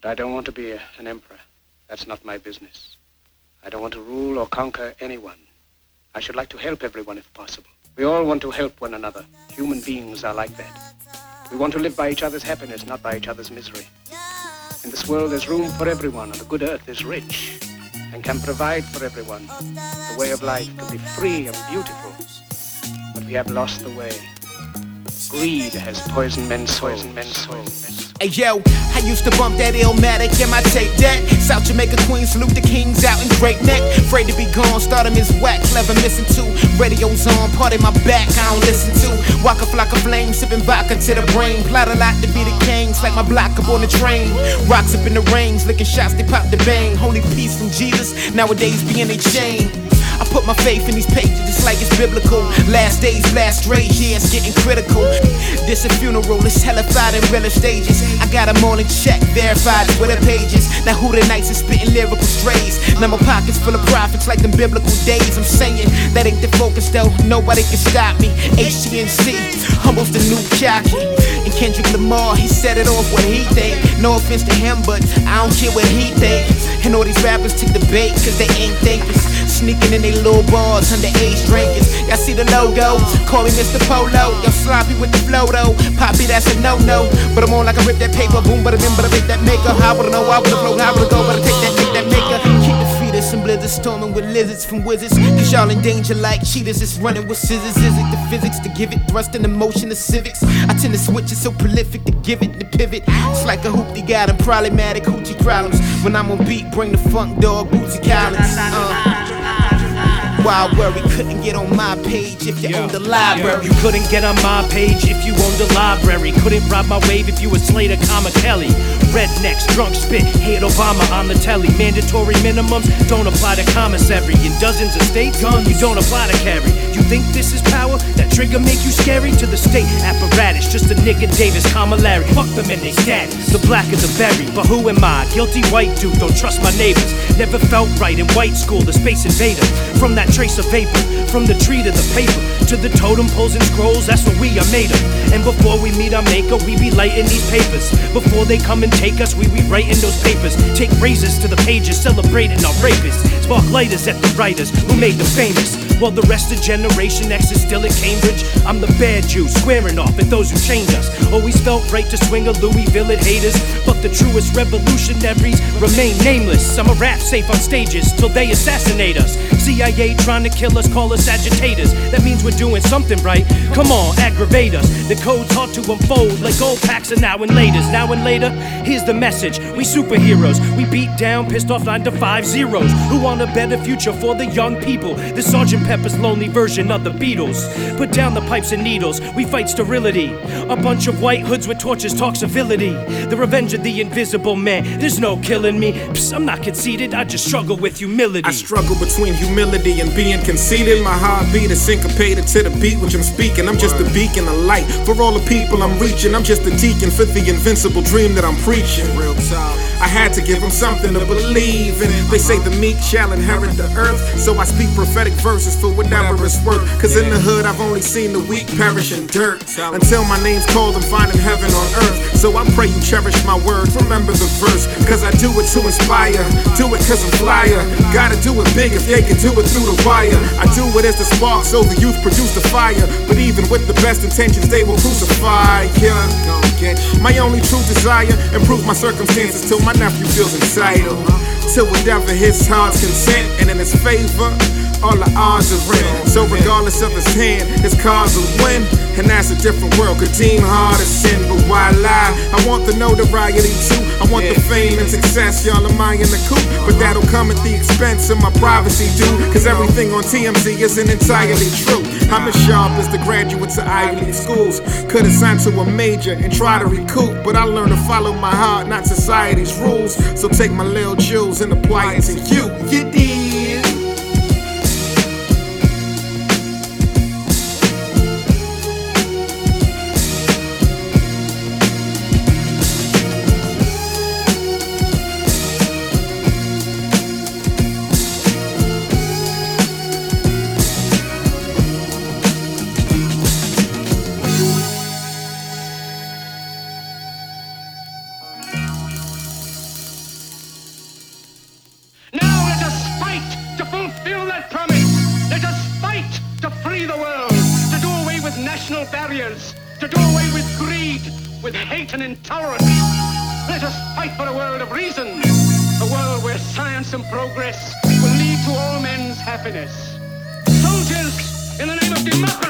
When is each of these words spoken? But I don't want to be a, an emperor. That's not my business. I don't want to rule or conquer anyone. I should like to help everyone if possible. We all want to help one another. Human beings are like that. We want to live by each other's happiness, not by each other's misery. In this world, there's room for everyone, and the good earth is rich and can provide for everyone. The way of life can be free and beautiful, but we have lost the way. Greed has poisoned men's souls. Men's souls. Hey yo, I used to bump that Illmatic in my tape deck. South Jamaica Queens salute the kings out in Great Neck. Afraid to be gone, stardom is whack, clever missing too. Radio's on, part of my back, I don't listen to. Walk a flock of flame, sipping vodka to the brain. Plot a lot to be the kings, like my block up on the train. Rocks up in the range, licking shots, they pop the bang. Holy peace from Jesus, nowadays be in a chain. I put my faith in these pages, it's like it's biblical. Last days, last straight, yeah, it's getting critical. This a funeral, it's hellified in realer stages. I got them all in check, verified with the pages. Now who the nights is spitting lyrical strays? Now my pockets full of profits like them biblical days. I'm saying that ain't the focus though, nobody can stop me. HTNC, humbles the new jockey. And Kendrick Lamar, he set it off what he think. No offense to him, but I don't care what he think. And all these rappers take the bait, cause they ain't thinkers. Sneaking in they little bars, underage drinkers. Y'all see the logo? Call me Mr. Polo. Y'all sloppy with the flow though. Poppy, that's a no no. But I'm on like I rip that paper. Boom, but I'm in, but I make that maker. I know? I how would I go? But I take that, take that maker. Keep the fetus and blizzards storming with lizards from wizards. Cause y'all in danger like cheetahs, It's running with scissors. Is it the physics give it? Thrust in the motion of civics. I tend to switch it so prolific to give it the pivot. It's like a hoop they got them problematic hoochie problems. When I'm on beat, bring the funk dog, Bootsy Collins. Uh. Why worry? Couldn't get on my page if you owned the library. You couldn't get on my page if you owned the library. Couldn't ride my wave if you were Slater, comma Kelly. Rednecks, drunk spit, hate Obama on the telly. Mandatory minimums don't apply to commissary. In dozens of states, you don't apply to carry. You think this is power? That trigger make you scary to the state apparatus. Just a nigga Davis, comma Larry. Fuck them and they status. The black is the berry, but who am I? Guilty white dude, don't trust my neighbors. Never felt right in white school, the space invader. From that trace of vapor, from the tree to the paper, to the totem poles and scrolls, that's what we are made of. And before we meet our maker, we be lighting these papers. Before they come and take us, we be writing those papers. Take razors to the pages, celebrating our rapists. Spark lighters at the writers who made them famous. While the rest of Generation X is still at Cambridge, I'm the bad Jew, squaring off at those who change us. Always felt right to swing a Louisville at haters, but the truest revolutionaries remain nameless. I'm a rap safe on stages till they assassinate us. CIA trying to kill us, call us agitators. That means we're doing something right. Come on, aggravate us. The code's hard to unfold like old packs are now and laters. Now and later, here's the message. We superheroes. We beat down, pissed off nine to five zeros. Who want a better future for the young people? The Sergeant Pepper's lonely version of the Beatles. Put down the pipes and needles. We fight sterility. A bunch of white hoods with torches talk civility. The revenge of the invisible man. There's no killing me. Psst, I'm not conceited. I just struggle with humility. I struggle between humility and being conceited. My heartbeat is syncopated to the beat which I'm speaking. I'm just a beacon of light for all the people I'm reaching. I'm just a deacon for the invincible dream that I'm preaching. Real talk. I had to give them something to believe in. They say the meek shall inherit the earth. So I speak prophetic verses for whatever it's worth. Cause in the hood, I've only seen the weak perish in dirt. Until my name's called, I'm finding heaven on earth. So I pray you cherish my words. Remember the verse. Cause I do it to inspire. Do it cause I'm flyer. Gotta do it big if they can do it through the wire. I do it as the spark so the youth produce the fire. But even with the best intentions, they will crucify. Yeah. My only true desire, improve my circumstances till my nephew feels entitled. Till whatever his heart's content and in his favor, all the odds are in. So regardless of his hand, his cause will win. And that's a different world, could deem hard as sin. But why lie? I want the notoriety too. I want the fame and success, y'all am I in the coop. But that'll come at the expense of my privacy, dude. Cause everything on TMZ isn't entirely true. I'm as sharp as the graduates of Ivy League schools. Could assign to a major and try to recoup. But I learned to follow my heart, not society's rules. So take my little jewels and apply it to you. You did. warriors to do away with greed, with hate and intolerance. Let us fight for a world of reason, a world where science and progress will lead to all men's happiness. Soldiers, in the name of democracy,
But 0.00 0.10
I 0.10 0.14
don't 0.14 0.32
want 0.32 0.46
to 0.46 0.52
be 0.52 0.72
a, 0.72 0.80
an 0.98 1.06
emperor. 1.06 1.38
That's 1.88 2.06
not 2.06 2.24
my 2.24 2.38
business. 2.38 2.96
I 3.64 3.70
don't 3.70 3.82
want 3.82 3.94
to 3.94 4.00
rule 4.00 4.38
or 4.38 4.46
conquer 4.46 4.94
anyone. 5.00 5.38
I 6.14 6.20
should 6.20 6.36
like 6.36 6.48
to 6.50 6.56
help 6.58 6.82
everyone 6.82 7.18
if 7.18 7.32
possible. 7.34 7.70
We 7.96 8.04
all 8.04 8.24
want 8.24 8.42
to 8.42 8.50
help 8.50 8.80
one 8.80 8.94
another. 8.94 9.24
Human 9.52 9.80
beings 9.80 10.24
are 10.24 10.34
like 10.34 10.56
that. 10.56 10.94
We 11.50 11.56
want 11.56 11.72
to 11.74 11.78
live 11.78 11.96
by 11.96 12.10
each 12.10 12.22
other's 12.22 12.42
happiness, 12.42 12.86
not 12.86 13.02
by 13.02 13.16
each 13.16 13.28
other's 13.28 13.50
misery. 13.50 13.86
In 14.84 14.90
this 14.90 15.08
world, 15.08 15.32
there's 15.32 15.48
room 15.48 15.70
for 15.70 15.88
everyone, 15.88 16.30
and 16.30 16.40
the 16.40 16.44
good 16.44 16.62
earth 16.62 16.88
is 16.88 17.04
rich 17.04 17.58
and 18.12 18.22
can 18.22 18.38
provide 18.40 18.84
for 18.84 19.04
everyone. 19.04 19.46
The 19.46 20.16
way 20.18 20.30
of 20.30 20.42
life 20.42 20.68
can 20.78 20.90
be 20.90 20.98
free 20.98 21.46
and 21.46 21.56
beautiful, 21.70 22.12
but 23.14 23.24
we 23.24 23.32
have 23.32 23.50
lost 23.50 23.82
the 23.82 23.90
way. 23.90 24.12
Greed 25.28 25.72
has 25.72 26.00
poisoned 26.08 26.48
men's 26.48 26.74
souls. 26.74 27.04
Men's 27.06 27.36
souls. 27.36 28.05
Hey 28.16 28.32
yo, 28.32 28.64
I 28.96 29.04
used 29.04 29.28
to 29.28 29.32
bump 29.36 29.60
that 29.60 29.76
Illmatic 29.76 30.32
in 30.40 30.48
my 30.48 30.64
tape 30.72 30.88
deck. 30.96 31.20
South 31.36 31.68
Jamaica 31.68 32.00
Queens 32.08 32.32
salute 32.32 32.56
the 32.56 32.64
kings 32.64 33.04
out 33.04 33.20
in 33.20 33.28
Great 33.36 33.60
Neck. 33.60 33.84
Afraid 34.00 34.24
to 34.32 34.36
be 34.40 34.48
gone, 34.56 34.80
stardom 34.80 35.12
is 35.20 35.28
whack, 35.36 35.60
clever 35.68 35.92
missing 36.00 36.24
too. 36.32 36.48
Radio's 36.80 37.28
on, 37.28 37.52
part 37.60 37.76
of 37.76 37.84
my 37.84 37.92
back, 38.08 38.24
I 38.40 38.56
don't 38.56 38.64
listen 38.64 38.96
to. 39.04 39.12
Walk 39.44 39.60
a 39.60 39.68
flock 39.68 39.92
of 39.92 40.00
flame, 40.00 40.32
sipping 40.32 40.64
vodka 40.64 40.96
to 40.96 41.12
the 41.12 41.28
brain. 41.36 41.60
Plot 41.68 41.92
a 41.92 41.96
lot 42.00 42.16
to 42.24 42.28
be 42.32 42.40
the 42.40 42.56
kings, 42.64 43.04
like 43.04 43.12
my 43.12 43.20
block 43.20 43.52
up 43.60 43.68
on 43.68 43.84
the 43.84 43.90
train. 44.00 44.32
Rocks 44.64 44.96
up 44.96 45.04
in 45.04 45.12
the 45.12 45.24
range, 45.28 45.68
licking 45.68 45.84
shots, 45.84 46.14
they 46.16 46.24
pop 46.24 46.48
the 46.48 46.56
bang. 46.64 46.96
Holy 46.96 47.20
peace 47.36 47.60
from 47.60 47.68
Jesus, 47.68 48.32
nowadays 48.32 48.80
be 48.80 49.04
in 49.04 49.12
a 49.12 49.18
chain. 49.20 49.68
I 50.16 50.24
put 50.32 50.48
my 50.48 50.56
faith 50.64 50.88
in 50.88 50.96
these 50.96 51.06
pages, 51.12 51.36
it's 51.44 51.64
like 51.68 51.76
it's 51.84 51.92
biblical. 52.00 52.40
Last 52.72 53.04
days, 53.04 53.20
last 53.36 53.68
straight, 53.68 53.92
yeah, 54.00 54.16
it's 54.16 54.32
getting 54.32 54.56
critical. 54.64 55.04
This 55.66 55.84
a 55.84 55.88
funeral, 55.98 56.38
it's 56.46 56.62
hellified 56.62 57.14
in 57.18 57.22
realer 57.34 57.50
stages. 57.50 57.98
I 58.22 58.30
got 58.30 58.46
them 58.46 58.62
all 58.62 58.78
in 58.78 58.86
check, 58.86 59.18
verified 59.34 59.90
with 59.98 60.14
the 60.14 60.18
pages. 60.24 60.70
Now 60.86 60.94
who 60.94 61.10
the 61.10 61.26
nights 61.26 61.50
is 61.50 61.58
spitting 61.58 61.92
lyrical 61.92 62.22
strays? 62.22 62.78
Now 63.00 63.08
my 63.08 63.18
pockets 63.18 63.58
full 63.58 63.74
of 63.74 63.84
profits 63.86 64.28
like 64.28 64.40
them 64.40 64.52
biblical 64.52 64.88
days. 65.02 65.36
I'm 65.36 65.42
saying 65.42 65.90
that 66.14 66.24
ain't 66.24 66.40
the 66.40 66.48
focus 66.56 66.88
though, 66.90 67.10
nobody 67.26 67.62
can 67.66 67.82
stop 67.82 68.14
me. 68.20 68.30
HTNC, 68.54 69.34
humbles 69.82 70.14
the 70.14 70.22
new 70.30 70.38
jockey. 70.54 71.02
And 71.42 71.52
Kendrick 71.58 71.90
Lamar, 71.90 72.36
he 72.36 72.46
set 72.46 72.78
it 72.78 72.86
off 72.86 73.10
what 73.12 73.24
he 73.24 73.42
think. 73.50 73.76
No 73.98 74.16
offense 74.16 74.44
to 74.44 74.54
him, 74.54 74.78
but 74.86 75.02
I 75.26 75.42
don't 75.42 75.50
care 75.50 75.74
what 75.74 75.86
he 75.90 76.14
think. 76.14 76.46
And 76.84 76.94
all 76.94 77.04
these 77.04 77.22
rappers 77.24 77.54
take 77.54 77.72
the 77.72 77.80
bait, 77.88 78.12
cause 78.12 78.36
they 78.38 78.50
ain't 78.58 78.76
thinkers. 78.84 79.22
Sneaking 79.46 79.92
in 79.92 80.02
they 80.02 80.12
little 80.12 80.44
bars, 80.52 80.92
underage 80.92 81.46
drinkers. 81.46 81.88
Y'all 82.08 82.20
see 82.20 82.34
the 82.34 82.44
logo? 82.52 82.98
Call 83.24 83.44
me 83.44 83.50
Mr. 83.56 83.80
Polo. 83.88 84.36
Y'all 84.42 84.52
sloppy 84.52 84.94
with 85.00 85.12
the 85.12 85.22
flow 85.24 85.46
though. 85.46 85.72
Poppy, 85.96 86.26
that's 86.26 86.46
a 86.52 86.60
no 86.60 86.78
no. 86.84 87.08
But 87.34 87.44
I'm 87.44 87.54
on 87.54 87.66
like 87.66 87.78
I 87.78 87.84
rip 87.86 87.96
that 87.98 88.12
paper. 88.12 88.42
Boom, 88.42 88.62
but 88.62 88.74
I'm 88.74 88.82
in, 88.84 88.92
but 88.96 89.06
I 89.06 89.10
make 89.10 89.26
that 89.26 89.40
maker. 89.42 89.72
I 89.72 89.94
know? 90.10 90.28
I 90.28 90.36
how 90.36 90.42
would 90.42 90.80
I 90.80 91.08
go? 91.08 91.20
But 91.24 91.38
I 91.38 91.42
take 91.42 91.60
that, 91.64 91.72
take 91.78 91.92
that 91.94 92.06
maker. 92.10 92.38
Keep 92.64 92.76
the 92.76 92.88
fetus 92.98 93.32
and 93.32 93.42
blizzards 93.42 93.72
storming 93.72 94.12
with 94.12 94.26
lizards 94.26 94.64
from 94.64 94.84
wizards. 94.84 95.16
Cause 95.16 95.52
y'all 95.52 95.70
in 95.70 95.80
danger 95.80 96.14
like 96.14 96.44
cheetahs, 96.44 96.82
It's 96.82 96.98
running 96.98 97.26
with 97.26 97.38
scissors. 97.38 97.76
Is 97.76 97.94
it 97.96 98.08
the 98.10 98.20
physics 98.28 98.55
give 98.76 98.92
it? 98.92 98.98
Thrust 99.08 99.34
in 99.34 99.42
the 99.42 99.48
motion 99.48 99.90
of 99.90 99.96
civics. 99.96 100.42
I 100.42 100.74
tend 100.74 100.92
to 100.92 100.98
switch 100.98 101.32
it 101.32 101.36
so 101.36 101.50
prolific 101.52 102.04
to 102.04 102.12
give 102.12 102.42
it 102.42 102.58
the 102.58 102.64
pivot. 102.64 103.04
It's 103.06 103.44
like 103.44 103.64
a 103.64 103.70
hoop 103.70 103.94
they 103.94 104.02
got 104.02 104.28
them 104.28 104.36
problematic 104.38 105.04
hoochie 105.04 105.40
problems. 105.42 105.80
When 106.04 106.14
I'm 106.14 106.30
on 106.30 106.44
beat, 106.44 106.70
bring 106.72 106.92
the 106.92 106.98
funk 106.98 107.40
dog, 107.40 107.68
Bootsy 107.70 108.02
Collins. 108.04 108.56
Uh. 108.58 109.25
Why 110.46 110.70
worry? 110.78 111.02
Couldn't 111.10 111.42
get 111.42 111.56
on 111.56 111.74
my 111.74 111.96
page 112.06 112.46
if 112.46 112.62
you 112.62 112.76
owned 112.76 112.92
the 112.92 113.00
library. 113.00 113.66
You 113.66 113.74
couldn't 113.82 114.08
get 114.14 114.22
on 114.22 114.36
my 114.46 114.62
page 114.70 115.02
if 115.02 115.26
you 115.26 115.34
owned 115.34 115.58
the 115.58 115.66
library. 115.74 116.30
Couldn't 116.30 116.62
ride 116.68 116.86
my 116.86 117.02
wave 117.08 117.28
if 117.28 117.42
you 117.42 117.50
were 117.50 117.58
Slater, 117.58 117.98
comma 118.06 118.30
Kelly. 118.30 118.70
Rednecks, 119.10 119.66
drunk 119.74 119.96
spit, 119.96 120.22
hate 120.22 120.62
Obama 120.62 121.02
on 121.10 121.26
the 121.26 121.34
telly. 121.34 121.66
Mandatory 121.74 122.34
minimums 122.46 122.86
don't 123.08 123.26
apply 123.26 123.56
to 123.56 123.66
commissary. 123.72 124.34
In 124.46 124.54
dozens 124.60 124.94
of 124.94 125.02
states, 125.02 125.42
you 125.42 125.74
don't 125.80 125.98
apply 125.98 126.30
to 126.30 126.38
carry. 126.44 126.70
You 126.94 127.02
think 127.02 127.26
this 127.34 127.52
is 127.52 127.60
power? 127.62 127.98
That 128.14 128.30
trigger 128.30 128.60
make 128.60 128.78
you 128.86 128.94
scary 128.94 129.32
to 129.32 129.46
the 129.46 129.56
state 129.56 129.90
apparatus. 130.06 130.70
Just 130.70 130.92
a 130.92 130.94
nigga 130.94 131.26
Davis, 131.36 131.66
comma 131.72 131.96
Larry. 131.96 132.26
Fuck 132.38 132.46
them 132.54 132.70
and 132.70 132.80
they 132.80 132.92
status. 132.92 133.50
The 133.50 133.58
black 133.66 133.90
is 133.92 134.06
the 134.06 134.12
berry, 134.14 134.46
but 134.54 134.66
who 134.66 134.88
am 134.88 135.02
I? 135.02 135.26
Guilty 135.34 135.66
white 135.74 135.96
dude, 135.98 136.20
don't 136.22 136.36
trust 136.36 136.62
my 136.62 136.70
neighbors. 136.78 137.10
Never 137.36 137.58
felt 137.58 137.90
right 137.98 138.16
in 138.16 138.28
white 138.38 138.54
school, 138.54 138.80
the 138.80 138.92
space 138.92 139.24
invader. 139.24 139.66
From 139.98 140.14
that 140.14 140.30
trace 140.36 140.58
of 140.58 140.70
vapor, 140.70 141.00
from 141.32 141.46
the 141.46 141.54
tree 141.64 141.82
to 141.82 141.90
the 141.90 142.12
paper, 142.12 142.66
to 142.66 142.76
the 142.76 142.90
totem 142.90 143.26
poles 143.28 143.54
and 143.54 143.64
scrolls, 143.64 144.06
that's 144.06 144.22
what 144.26 144.38
we 144.38 144.50
are 144.58 144.70
made 144.70 144.90
of. 144.92 145.32
And 145.32 145.42
before 145.42 145.80
we 145.80 145.90
meet 145.96 146.12
our 146.12 146.22
maker, 146.24 146.58
we 146.68 146.76
be 146.76 146.90
lighting 146.90 147.24
these 147.24 147.48
papers. 147.48 147.88
Before 148.12 148.44
they 148.44 148.58
come 148.58 148.82
and 148.82 148.92
take 148.92 149.18
us, 149.22 149.34
we 149.34 149.48
be 149.48 149.62
writing 149.62 149.96
those 149.96 150.22
papers. 150.22 150.54
Take 150.76 150.92
razors 151.00 151.38
to 151.38 151.48
the 151.48 151.56
pages, 151.64 151.98
celebrating 151.98 152.62
our 152.66 152.76
rapists. 152.84 153.24
Spark 153.44 153.64
lighters 153.70 154.06
at 154.08 154.20
the 154.20 154.28
writers 154.36 154.68
who 154.84 155.00
made 155.00 155.14
them 155.14 155.26
famous. 155.26 155.85
While 155.98 156.10
the 156.10 156.26
rest 156.28 156.52
of 156.52 156.60
Generation 156.60 157.32
X 157.32 157.50
is 157.50 157.62
still 157.62 157.84
at 157.86 157.92
Cambridge, 157.92 158.44
I'm 158.66 158.80
the 158.82 158.92
bad 159.00 159.26
Jew, 159.26 159.48
squaring 159.48 159.98
off 159.98 160.18
at 160.18 160.28
those 160.28 160.50
who 160.50 160.58
change 160.58 160.90
us. 160.90 161.08
Always 161.32 161.58
felt 161.58 161.90
right 161.90 162.04
to 162.10 162.18
swing 162.18 162.48
a 162.48 162.52
Louisville 162.52 163.10
at 163.10 163.24
haters, 163.24 163.56
but 163.86 164.02
the 164.02 164.10
truest 164.10 164.54
revolutionaries 164.54 165.56
remain 165.80 166.18
nameless. 166.18 166.78
I'm 166.78 166.90
a 166.90 166.94
rap 167.00 167.18
safe 167.18 167.48
on 167.48 167.56
stages 167.56 168.12
till 168.12 168.28
they 168.28 168.50
assassinate 168.50 169.16
us. 169.16 169.36
CIA 169.64 170.14
trying 170.16 170.44
to 170.44 170.50
kill 170.50 170.76
us, 170.76 170.86
call 170.92 171.14
us 171.14 171.28
agitators. 171.28 171.94
That 172.10 172.22
means 172.22 172.44
we're 172.44 172.50
doing 172.50 172.82
something 172.82 173.22
right. 173.22 173.46
Come 173.72 173.90
on, 173.90 174.18
aggravate 174.18 174.74
us. 174.74 174.86
The 175.08 175.16
code's 175.16 175.52
hard 175.54 175.72
to 175.74 175.80
unfold 175.90 176.40
like 176.40 176.60
old 176.60 176.80
packs 176.82 177.10
are 177.10 177.20
now 177.20 177.42
and 177.42 177.52
laters. 177.52 177.90
Now 177.90 178.12
and 178.12 178.22
later, 178.22 178.50
here's 178.84 179.04
the 179.04 179.14
message. 179.14 179.58
We 179.76 179.84
superheroes. 179.84 180.60
We 180.76 180.84
beat 180.84 181.16
down, 181.16 181.48
pissed 181.48 181.70
off 181.70 181.84
nine 181.84 182.04
to 182.04 182.12
five 182.12 182.44
zeros. 182.44 182.90
Who 183.08 183.18
want 183.20 183.40
a 183.40 183.46
better 183.46 183.78
future 183.78 184.12
for 184.12 184.34
the 184.34 184.46
young 184.46 184.76
people? 184.82 185.14
The 185.14 185.42
Sergeant 185.42 185.85
Pepper's 185.86 186.18
lonely 186.18 186.48
version 186.48 186.90
of 186.90 187.04
the 187.04 187.10
Beatles. 187.10 187.62
Put 187.96 188.10
down 188.10 188.34
the 188.34 188.40
pipes 188.42 188.72
and 188.72 188.82
needles. 188.82 189.20
We 189.36 189.44
fight 189.44 189.68
sterility. 189.68 190.34
A 190.68 190.76
bunch 190.76 191.06
of 191.06 191.22
white 191.22 191.42
hoods 191.46 191.68
with 191.68 191.78
torches 191.78 192.12
talk 192.12 192.34
civility. 192.34 192.90
The 193.30 193.36
revenge 193.36 193.72
of 193.72 193.84
the 193.84 194.00
invisible 194.00 194.56
man. 194.56 194.98
There's 194.98 195.20
no 195.20 195.36
killing 195.36 195.78
me. 195.78 195.92
Psst, 195.92 196.34
I'm 196.34 196.44
not 196.44 196.62
conceited. 196.64 197.14
I 197.14 197.22
just 197.22 197.46
struggle 197.46 197.76
with 197.76 197.98
humility. 197.98 198.48
I 198.48 198.50
struggle 198.50 198.96
between 198.96 199.34
humility 199.34 200.00
and 200.00 200.12
being 200.16 200.42
conceited. 200.42 201.04
My 201.04 201.16
heartbeat 201.16 201.70
is 201.70 201.80
syncopated 201.80 202.48
to 202.48 202.64
the 202.64 202.70
beat 202.80 203.00
which 203.00 203.14
I'm 203.14 203.22
speaking. 203.22 203.68
I'm 203.68 203.78
just 203.78 204.00
a 204.00 204.04
beacon 204.12 204.48
of 204.48 204.56
light 204.66 204.86
for 205.06 205.14
all 205.22 205.32
the 205.32 205.46
people 205.46 205.84
I'm 205.84 205.96
reaching. 206.00 206.34
I'm 206.34 206.44
just 206.44 206.62
a 206.62 206.76
deacon 206.76 207.10
for 207.12 207.24
the 207.24 207.48
invincible 207.48 208.02
dream 208.02 208.34
that 208.34 208.44
I'm 208.44 208.56
preaching. 208.56 209.06
Real 209.16 209.34
talk. 209.34 209.78
I 210.00 210.08
had 210.08 210.32
to 210.34 210.42
give 210.42 210.60
them 210.60 210.70
something 210.70 211.12
to 211.14 211.24
believe 211.24 212.02
in. 212.02 212.10
They 212.30 212.38
say 212.38 212.58
the 212.58 212.70
meek 212.76 212.98
shall 212.98 213.32
inherit 213.32 213.76
the 213.76 213.88
earth. 213.96 214.20
So 214.38 214.56
I 214.58 214.64
speak 214.64 214.92
prophetic 214.94 215.32
verses 215.34 215.74
for 215.78 215.90
whatever 215.92 216.36
it's 216.44 216.62
worth. 216.64 216.84
Cause 217.00 217.16
in 217.16 217.30
the 217.30 217.38
hood, 217.38 217.64
I've 217.64 217.80
only 217.80 218.02
seen 218.02 218.32
the 218.32 218.40
weak 218.40 218.66
perish 218.76 219.12
in 219.12 219.26
dirt. 219.26 219.64
Until 219.78 220.24
my 220.24 220.42
name's 220.42 220.66
called, 220.66 220.96
I'm 220.96 221.02
finding 221.02 221.38
heaven 221.38 221.70
on 221.72 221.86
earth. 222.04 222.36
So 222.36 222.56
I 222.56 222.64
pray 222.76 222.86
you 222.86 223.00
cherish 223.00 223.36
my 223.44 223.56
words. 223.64 223.96
Remember 223.96 224.32
the 224.32 224.48
verse. 224.60 224.84
Cause 225.08 225.24
I 225.24 225.30
do 225.40 225.48
it 225.60 225.66
to 225.72 225.80
inspire. 225.84 226.44
Do 226.76 226.92
it 226.94 227.00
cause 227.08 227.24
I'm 227.24 227.32
flyer. 227.40 227.80
Gotta 228.12 228.36
do 228.42 228.52
it 228.60 228.68
big 228.74 228.92
if 228.92 229.06
they 229.06 229.22
can 229.22 229.40
do 229.40 229.52
it 229.56 229.64
through 229.64 229.88
the 229.88 229.96
wire. 230.04 230.36
I 230.60 230.68
do 230.76 230.84
it 230.98 231.04
as 231.04 231.16
the 231.16 231.24
spark 231.24 231.64
so 231.64 231.82
the 231.82 231.96
youth 232.00 232.20
produce 232.22 232.54
the 232.54 232.64
fire. 232.68 233.06
But 233.26 233.38
even 233.38 233.68
with 233.70 233.86
the 233.86 233.94
best 234.04 234.24
intentions, 234.24 234.68
they 234.68 234.84
will 234.84 235.00
crucify. 235.00 235.88
Yeah. 235.98 236.14
My 237.22 237.32
only 237.38 237.60
true 237.64 237.80
desire, 237.88 238.36
improve 238.52 238.84
my 238.84 238.92
circumstances 238.92 239.66
till 239.66 239.80
my 239.86 239.92
nephew 239.92 240.26
feels 240.26 240.52
entitled. 240.52 241.55
Till 241.74 241.86
whatever 241.86 242.32
his 242.32 242.66
heart's 242.66 243.00
content 243.00 243.60
and 243.60 243.70
in 243.70 243.78
his 243.78 243.94
favor, 244.02 244.50
all 245.02 245.16
the 245.16 245.30
odds 245.36 245.72
are 245.72 245.94
in. 245.94 246.26
So 246.26 246.46
regardless 246.46 247.02
of 247.02 247.12
his 247.12 247.26
hand, 247.34 247.68
his 247.80 247.94
cause 248.00 248.36
will 248.36 248.64
win. 248.64 248.82
And 249.16 249.24
that's 249.28 249.50
a 249.50 249.56
different 249.56 249.96
world, 249.96 250.18
could 250.18 250.32
deem 250.32 250.60
hard 250.60 251.00
as 251.00 251.08
sin. 251.08 251.40
But 251.48 251.64
why 251.68 251.90
lie? 251.90 252.32
I 252.52 252.68
want 252.68 252.84
the 252.84 252.94
notoriety 252.96 253.72
too. 253.88 254.04
I 254.20 254.28
want 254.30 254.44
the 254.44 254.60
fame 254.68 254.98
and 254.98 255.08
success, 255.08 255.64
y'all 255.64 255.86
am 255.86 256.00
I 256.00 256.14
in 256.14 256.28
the 256.28 256.40
coop. 256.48 256.60
But 256.84 256.98
that'll 256.98 257.24
come 257.32 257.50
at 257.50 257.56
the 257.64 257.74
expense 257.74 258.28
of 258.28 258.38
my 258.40 258.50
privacy, 258.60 259.08
dude. 259.16 259.52
Cause 259.52 259.66
everything 259.66 260.12
on 260.12 260.22
TMZ 260.22 260.80
isn't 260.80 261.08
entirely 261.08 261.70
true. 261.80 262.04
I'm 262.28 262.48
as 262.48 262.56
sharp 262.66 262.92
as 263.00 263.08
the 263.08 263.18
graduates 263.18 263.78
of 263.78 263.86
Ivy 263.86 264.26
League 264.26 264.34
schools. 264.34 264.80
Could 265.08 265.24
assign 265.24 265.58
to 265.64 265.70
a 265.80 265.86
major 265.86 266.32
and 266.32 266.52
try 266.52 266.78
to 266.78 266.86
recoup. 266.86 267.42
But 267.42 267.56
I 267.56 267.64
learned 267.64 267.92
to 267.92 268.00
follow 268.04 268.32
my 268.34 268.54
heart, 268.54 268.86
not 268.86 269.06
society's 269.06 269.76
rules. 269.78 270.14
So 270.38 270.48
take 270.48 270.72
my 270.72 270.84
little 270.84 271.16
jewels 271.16 271.55
and 271.60 271.72
apply 271.72 272.14
it 272.14 272.22
to 272.22 272.32
you. 272.54 272.64
You 272.90 273.10
did. 308.76 309.06
warriors 309.36 309.74
to 310.00 310.08
do 310.08 310.20
away 310.20 310.50
with 310.52 310.66
greed, 310.78 311.20
with 311.62 311.74
hate 311.74 312.12
and 312.14 312.22
intolerance. 312.22 312.82
Let 313.68 313.82
us 313.82 313.94
fight 314.14 314.32
for 314.36 314.46
a 314.46 314.52
world 314.52 314.80
of 314.80 314.90
reason, 314.92 315.26
a 315.26 316.08
world 316.12 316.42
where 316.44 316.58
science 316.58 317.12
and 317.12 317.24
progress 317.26 317.94
will 318.04 318.36
lead 318.36 318.58
to 318.64 318.70
all 318.70 319.00
men's 319.00 319.38
happiness. 319.38 319.92
Soldiers, 320.80 321.80
in 321.80 321.88
the 321.88 321.96
name 321.96 322.12
of 322.12 322.24
democracy, 322.24 322.65